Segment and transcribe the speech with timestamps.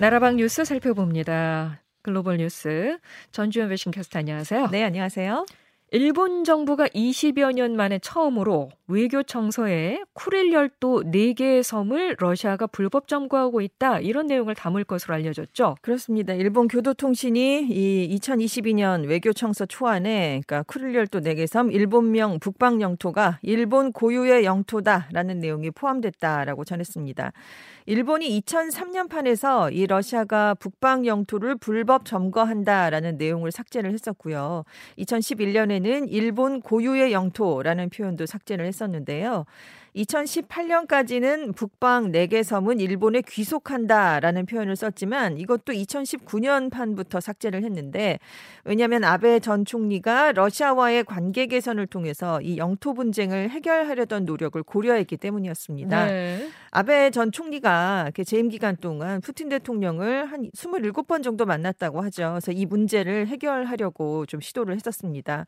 [0.00, 1.82] 나라방 뉴스 살펴봅니다.
[2.02, 2.98] 글로벌 뉴스
[3.32, 4.68] 전주현 외신캐스터 안녕하세요.
[4.68, 5.44] 네, 안녕하세요.
[5.90, 13.62] 일본 정부가 20여 년 만에 처음으로 외교 청서에 쿠릴 열도 4개의 섬을 러시아가 불법 점거하고
[13.62, 14.00] 있다.
[14.00, 15.76] 이런 내용을 담을 것으로 알려졌죠.
[15.80, 16.34] 그렇습니다.
[16.34, 23.38] 일본 교도통신이 이 2022년 외교 청서 초안에 그러니까 쿠릴 열도 4개 섬 일본명 북방 영토가
[23.40, 27.32] 일본 고유의 영토다라는 내용이 포함됐다라고 전했습니다.
[27.86, 34.64] 일본이 2003년 판에서 이 러시아가 북방 영토를 불법 점거한다라는 내용을 삭제를 했었고요.
[34.98, 39.44] 2011년에 는 일본 고유의 영토라는 표현도 삭제를 했었는데요.
[39.98, 48.18] 2018년까지는 북방 4개 섬은 일본에 귀속한다라는 표현을 썼지만 이것도 2019년 판부터 삭제를 했는데
[48.64, 56.06] 왜냐하면 아베 전 총리가 러시아와의 관계 개선을 통해서 이 영토 분쟁을 해결하려던 노력을 고려했기 때문이었습니다.
[56.06, 56.48] 네.
[56.70, 62.30] 아베 전 총리가 재임 기간 동안 푸틴 대통령을 한 27번 정도 만났다고 하죠.
[62.32, 65.46] 그래서 이 문제를 해결하려고 좀 시도를 했었습니다.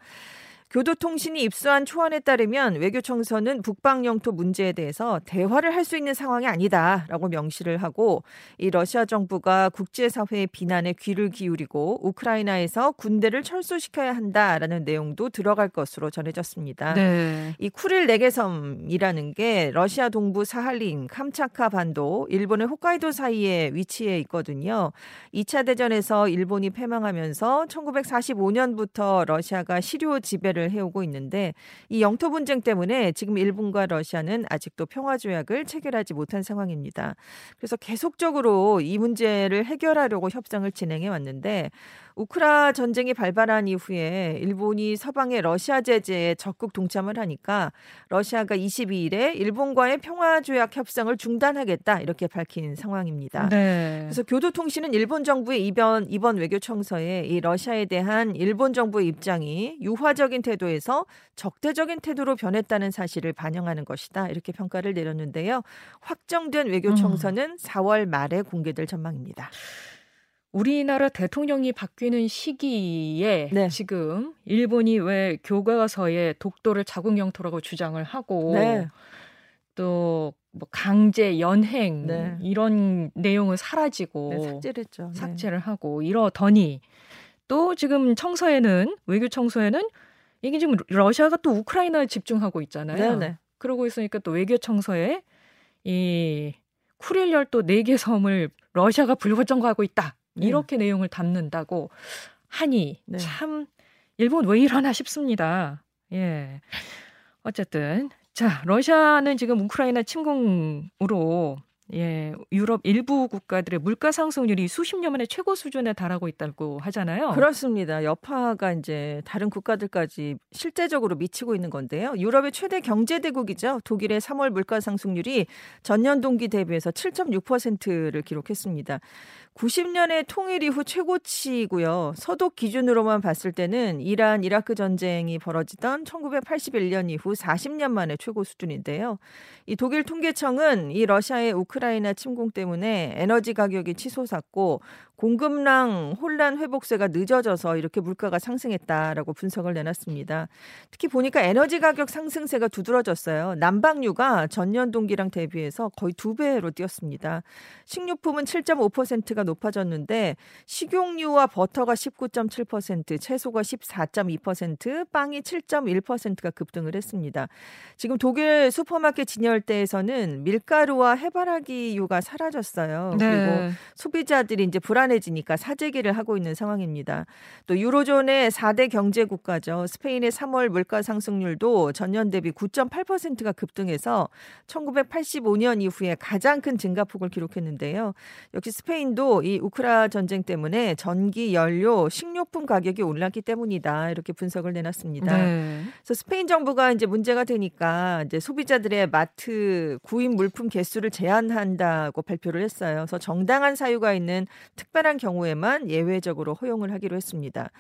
[0.70, 7.28] 교도통신이 입수한 초안에 따르면 외교청서는 북방 영토 문제에 대해서 대화를 할 수 있는 상황이 아니다라고
[7.28, 8.22] 명시를 하고
[8.58, 16.94] 이 러시아 정부가 국제사회의 비난에 귀를 기울이고 우크라이나에서 군대를 철수시켜야 한다라는 내용도 들어갈 것으로 전해졌습니다.
[16.94, 17.54] 네.
[17.58, 24.92] 이 쿠릴 네개섬이라는 게 러시아 동부 사할린, 캄차카 반도, 일본의 홋카이도 사이에 위치해 있거든요.
[25.34, 31.54] 2차 대전에서 일본이 패망하면서 1945년부터 러시아가 시료 지배를 전쟁을 해오고 있는데
[31.88, 37.14] 이 영토 분쟁 때문에 지금 일본과 러시아는 아직도 평화 조약을 체결하지 못한 상황입니다.
[37.56, 41.70] 그래서 계속적으로 이 문제를 해결하려고 협상을 진행해 왔는데
[42.16, 47.72] 우크라 전쟁이 발발한 이후에 일본이 서방의 러시아 제재에 적극 동참을 하니까
[48.08, 53.48] 러시아가 22일에 일본과의 평화 조약 협상을 중단하겠다 이렇게 밝힌 상황입니다.
[53.48, 54.00] 네.
[54.02, 60.42] 그래서 교도통신은 일본 정부의 이번 이번 외교 청서에 이 러시아에 대한 일본 정부의 입장이 유화적인
[60.50, 61.06] 태도에서
[61.36, 65.62] 적대적인 태도로 변했다는 사실을 반영하는 것이다 이렇게 평가를 내렸는데요.
[66.00, 67.56] 확정된 외교 청서는 음.
[67.56, 69.50] 4월 말에 공개될 전망입니다.
[70.52, 73.68] 우리나라 대통령이 바뀌는 시기에 네.
[73.68, 78.88] 지금 일본이 왜 교과서에 독도를 자국 영토라고 주장을 하고 네.
[79.76, 80.32] 또뭐
[80.70, 82.36] 강제 연행 네.
[82.42, 85.12] 이런 내용은 사라지고 네, 삭제를 했죠.
[85.14, 85.20] 네.
[85.20, 86.80] 삭제를 하고 이러더니
[87.46, 89.80] 또 지금 청서에는 외교 청소에는
[90.42, 92.96] 이게 지금 러시아가 또 우크라이나에 집중하고 있잖아요.
[92.96, 93.16] 네네.
[93.16, 93.38] 네.
[93.58, 95.22] 그러고 있으니까 또 외교 청서에
[95.84, 96.54] 이
[96.98, 100.16] 쿠릴 열도 4개 섬을 러시아가 불법 점거하고 있다.
[100.34, 100.46] 네.
[100.46, 101.90] 이렇게 내용을 담는다고
[102.48, 103.18] 하니 네.
[103.18, 103.66] 참
[104.16, 105.82] 일본 왜 이러나 싶습니다.
[106.12, 106.60] 예.
[107.42, 111.58] 어쨌든 자 러시아는 지금 우크라이나 침공으로
[111.94, 117.32] 예, 유럽 일부 국가들의 물가 상승률이 수십 년 만에 최고 수준에 달하고 있다고 하잖아요.
[117.32, 118.04] 그렇습니다.
[118.04, 122.14] 여파가 이제 다른 국가들까지 실제적으로 미치고 있는 건데요.
[122.16, 123.80] 유럽의 최대 경제 대국이죠.
[123.84, 125.46] 독일의 3월 물가 상승률이
[125.82, 129.00] 전년 동기 대비해서 7.6%를 기록했습니다.
[129.54, 132.14] 90년의 통일 이후 최고치고요.
[132.16, 139.18] 서독 기준으로만 봤을 때는 이란 이라크 전쟁이 벌어지던 1981년 이후 40년 만에 최고 수준인데요.
[139.66, 144.80] 이 독일 통계청은 이 러시아의 우크라 이나 침공 때문에 에너지 가격이 치솟았고
[145.20, 150.48] 공급량 혼란 회복세가 늦어져서 이렇게 물가가 상승했다라고 분석을 내놨습니다.
[150.90, 153.54] 특히 보니까 에너지 가격 상승세가 두드러졌어요.
[153.56, 157.42] 난방유가 전년 동기랑 대비해서 거의 두 배로 뛰었습니다.
[157.84, 167.48] 식료품은 7.5%가 높아졌는데 식용유와 버터가 19.7%, 채소가 14.2%, 빵이 7.1%가 급등을 했습니다.
[167.98, 173.16] 지금 독일 슈퍼마켓 진열대에서는 밀가루와 해바라기 유가 사라졌어요.
[173.18, 173.30] 네.
[173.30, 177.26] 그리고 소비자들이 이제 불안 불안해지니까 사재기를 하고 있는 상황입니다.
[177.66, 179.86] 또 유로존의 4대 경제 국가죠.
[179.86, 184.28] 스페인의 3월 물가 상승률도 전년 대비 9.8%가 급등해서
[184.66, 188.12] 1985년 이후에 가장 큰 증가폭을 기록했는데요.
[188.54, 194.10] 역시 스페인도 이 우크라 전쟁 때문에 전기, 연료, 식료품 가격이 올랐기 때문이다.
[194.10, 195.36] 이렇게 분석을 내놨습니다.
[195.36, 195.82] 네.
[196.02, 202.62] 그래서 스페인 정부가 이제 문제가 되니까 이제 소비자들의 마트 구입 물품 개수를 제한 한다고 발표를
[202.62, 202.96] 했어요.
[202.96, 204.46] 그래서 정당한 사유가 있는
[204.76, 207.70] 특별 특별한 경우에만 예외적으로 허용을 하기로 했습니다.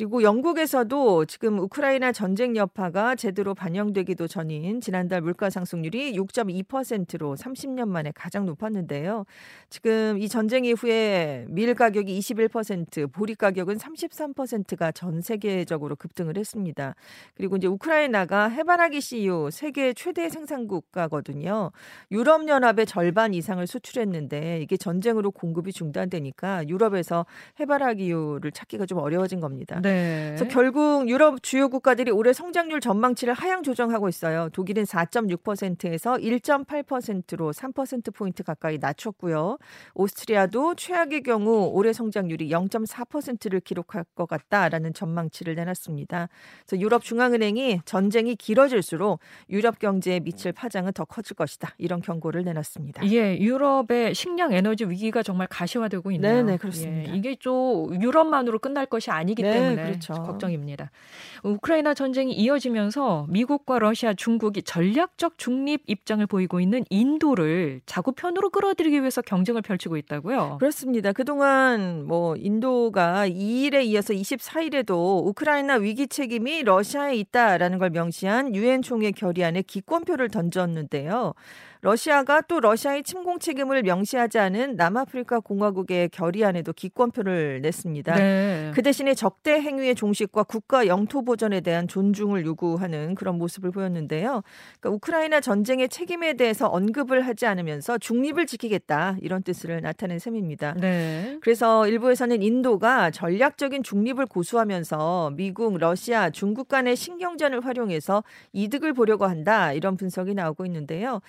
[0.00, 8.10] 그리고 영국에서도 지금 우크라이나 전쟁 여파가 제대로 반영되기도 전인 지난달 물가 상승률이 6.2%로 30년 만에
[8.14, 9.26] 가장 높았는데요.
[9.68, 16.94] 지금 이 전쟁 이후에 밀 가격이 21%, 보리 가격은 33%가 전 세계적으로 급등을 했습니다.
[17.34, 21.72] 그리고 이제 우크라이나가 해바라기 CU 세계 최대 생산국가거든요.
[22.10, 27.26] 유럽 연합의 절반 이상을 수출했는데 이게 전쟁으로 공급이 중단되니까 유럽에서
[27.60, 29.78] 해바라기유를 찾기가 좀 어려워진 겁니다.
[29.82, 29.89] 네.
[29.90, 34.48] 그래서 결국 유럽 주요 국가들이 올해 성장률 전망치를 하향 조정하고 있어요.
[34.52, 39.58] 독일은 4.6%에서 1.8%로 3% 포인트 가까이 낮췄고요.
[39.94, 46.28] 오스트리아도 최악의 경우 올해 성장률이 0.4%를 기록할 것 같다라는 전망치를 내놨습니다.
[46.66, 49.20] 그래서 유럽 중앙은행이 전쟁이 길어질수록
[49.50, 51.74] 유럽 경제에 미칠 파장은 더 커질 것이다.
[51.78, 53.08] 이런 경고를 내놨습니다.
[53.10, 56.36] 예, 유럽의 식량 에너지 위기가 정말 가시화되고 있네요.
[56.36, 57.12] 네, 네 그렇습니다.
[57.12, 60.14] 예, 이게 좀 유럽만으로 끝날 것이 아니기 네, 때문에 그렇죠.
[60.14, 60.90] 걱정입니다.
[61.42, 69.22] 우크라이나 전쟁이 이어지면서 미국과 러시아, 중국이 전략적 중립 입장을 보이고 있는 인도를 자구편으로 끌어들이기 위해서
[69.22, 70.58] 경쟁을 펼치고 있다고요.
[70.58, 71.12] 그렇습니다.
[71.12, 79.10] 그동안 뭐 인도가 2일에 이어서 24일에도 우크라이나 위기 책임이 러시아에 있다라는 걸 명시한 유엔 총회
[79.10, 81.34] 결의안에 기권표를 던졌는데요.
[81.82, 88.14] 러시아가 또 러시아의 침공 책임을 명시하지 않은 남아프리카 공화국의 결의안에도 기권표를 냈습니다.
[88.16, 88.70] 네.
[88.74, 94.42] 그 대신에 적대 행위의 종식과 국가 영토 보전에 대한 존중을 요구하는 그런 모습을 보였는데요.
[94.78, 100.74] 그러니까 우크라이나 전쟁의 책임에 대해서 언급을 하지 않으면서 중립을 지키겠다 이런 뜻을 나타낸 셈입니다.
[100.74, 101.38] 네.
[101.40, 108.22] 그래서 일부에서는 인도가 전략적인 중립을 고수하면서 미국, 러시아, 중국 간의 신경전을 활용해서
[108.52, 111.20] 이득을 보려고 한다 이런 분석이 나오고 있는데요.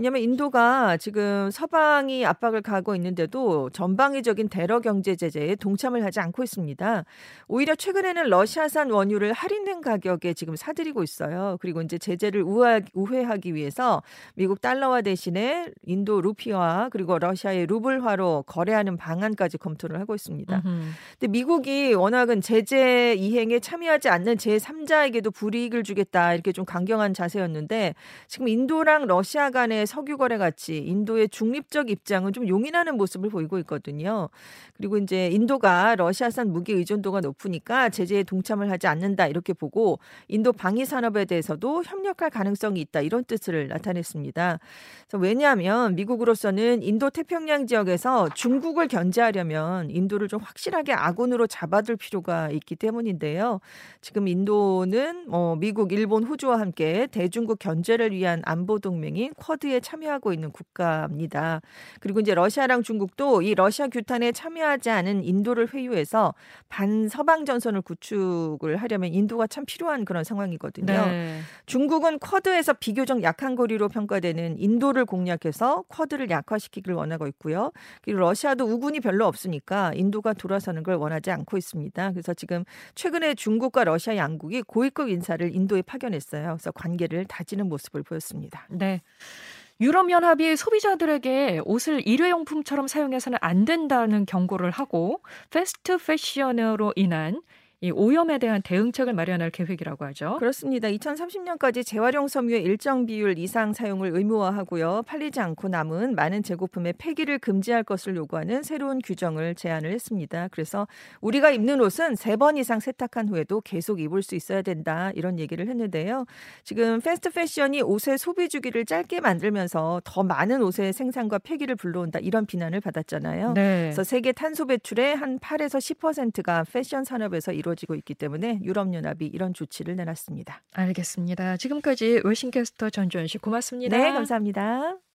[0.00, 7.04] 왜냐하면 인도가 지금 서방이 압박을 가고 있는데도 전방위적인 대러 경제 제재에 동참을 하지 않고 있습니다.
[7.48, 11.58] 오히려 최근에는 러시아산 원유를 할인된 가격에 지금 사들이고 있어요.
[11.60, 14.02] 그리고 이제 제재를 우회, 우회하기 위해서
[14.36, 20.62] 미국 달러화 대신에 인도 루피와 그리고 러시아의 루블화로 거래하는 방안까지 검토를 하고 있습니다.
[20.62, 27.94] 근데 미국이 워낙은 제재 이행에 참여하지 않는 제3자에게도 불이익을 주겠다 이렇게 좀 강경한 자세였는데
[28.28, 34.28] 지금 인도랑 러시아 간의 석유 거래 가치, 인도의 중립적 입장은 좀 용인하는 모습을 보이고 있거든요.
[34.76, 39.98] 그리고 이제 인도가 러시아산 무기 의존도가 높으니까 제재에 동참을 하지 않는다 이렇게 보고
[40.28, 44.60] 인도 방위 산업에 대해서도 협력할 가능성이 있다 이런 뜻을 나타냈습니다.
[45.14, 53.60] 왜냐하면 미국으로서는 인도 태평양 지역에서 중국을 견제하려면 인도를 좀 확실하게 아군으로 잡아둘 필요가 있기 때문인데요.
[54.00, 60.50] 지금 인도는 어, 미국, 일본, 호주와 함께 대중국 견제를 위한 안보 동맹인 쿼드에 참여하고 있는
[60.50, 61.60] 국가입니다.
[62.00, 66.34] 그리고 이제 러시아랑 중국도 이 러시아 규탄에 참여하지 않은 인도를 회유해서
[66.68, 70.86] 반서방 전선을 구축을 하려면 인도가 참 필요한 그런 상황이거든요.
[70.86, 71.40] 네.
[71.66, 77.72] 중국은 쿼드에서 비교적 약한 고리로 평가되는 인도를 공략해서 쿼드를 약화시키기를 원하고 있고요.
[78.02, 82.10] 그리고 러시아도 우군이 별로 없으니까 인도가 돌아서는 걸 원하지 않고 있습니다.
[82.12, 86.56] 그래서 지금 최근에 중국과 러시아 양국이 고위급 인사를 인도에 파견했어요.
[86.56, 88.66] 그래서 관계를 다지는 모습을 보였습니다.
[88.70, 89.02] 네.
[89.80, 97.40] 유럽연합이 소비자들에게 옷을 일회용품처럼 사용해서는 안 된다는 경고를 하고 패스트 패션으로 인한
[97.82, 100.36] 이 오염에 대한 대응책을 마련할 계획이라고 하죠.
[100.38, 100.88] 그렇습니다.
[100.88, 105.04] 2030년까지 재활용 섬유의 일정 비율 이상 사용을 의무화하고요.
[105.06, 110.48] 팔리지 않고 남은 많은 재고품의 폐기를 금지할 것을 요구하는 새로운 규정을 제안을 했습니다.
[110.50, 110.86] 그래서
[111.22, 115.10] 우리가 입는 옷은 세 번 이상 세탁한 후에도 계속 입을 수 있어야 된다.
[115.14, 116.26] 이런 얘기를 했는데요.
[116.64, 122.18] 지금 패스트 패션이 옷의 소비 주기를 짧게 만들면서 더 많은 옷의 생산과 폐기를 불러온다.
[122.18, 123.54] 이런 비난을 받았잖아요.
[123.54, 123.84] 네.
[123.84, 129.54] 그래서 세계 탄소 배출의 한 8에서 10%가 패션 산업에서 이루 이루어지고 있기 때문에 유럽연합이 이런
[129.54, 130.62] 조치를 내놨습니다.
[130.72, 131.56] 알겠습니다.
[131.56, 133.96] 지금까지 외신캐스터 전주현 씨 고맙습니다.
[133.96, 135.00] 네, 감사합니다.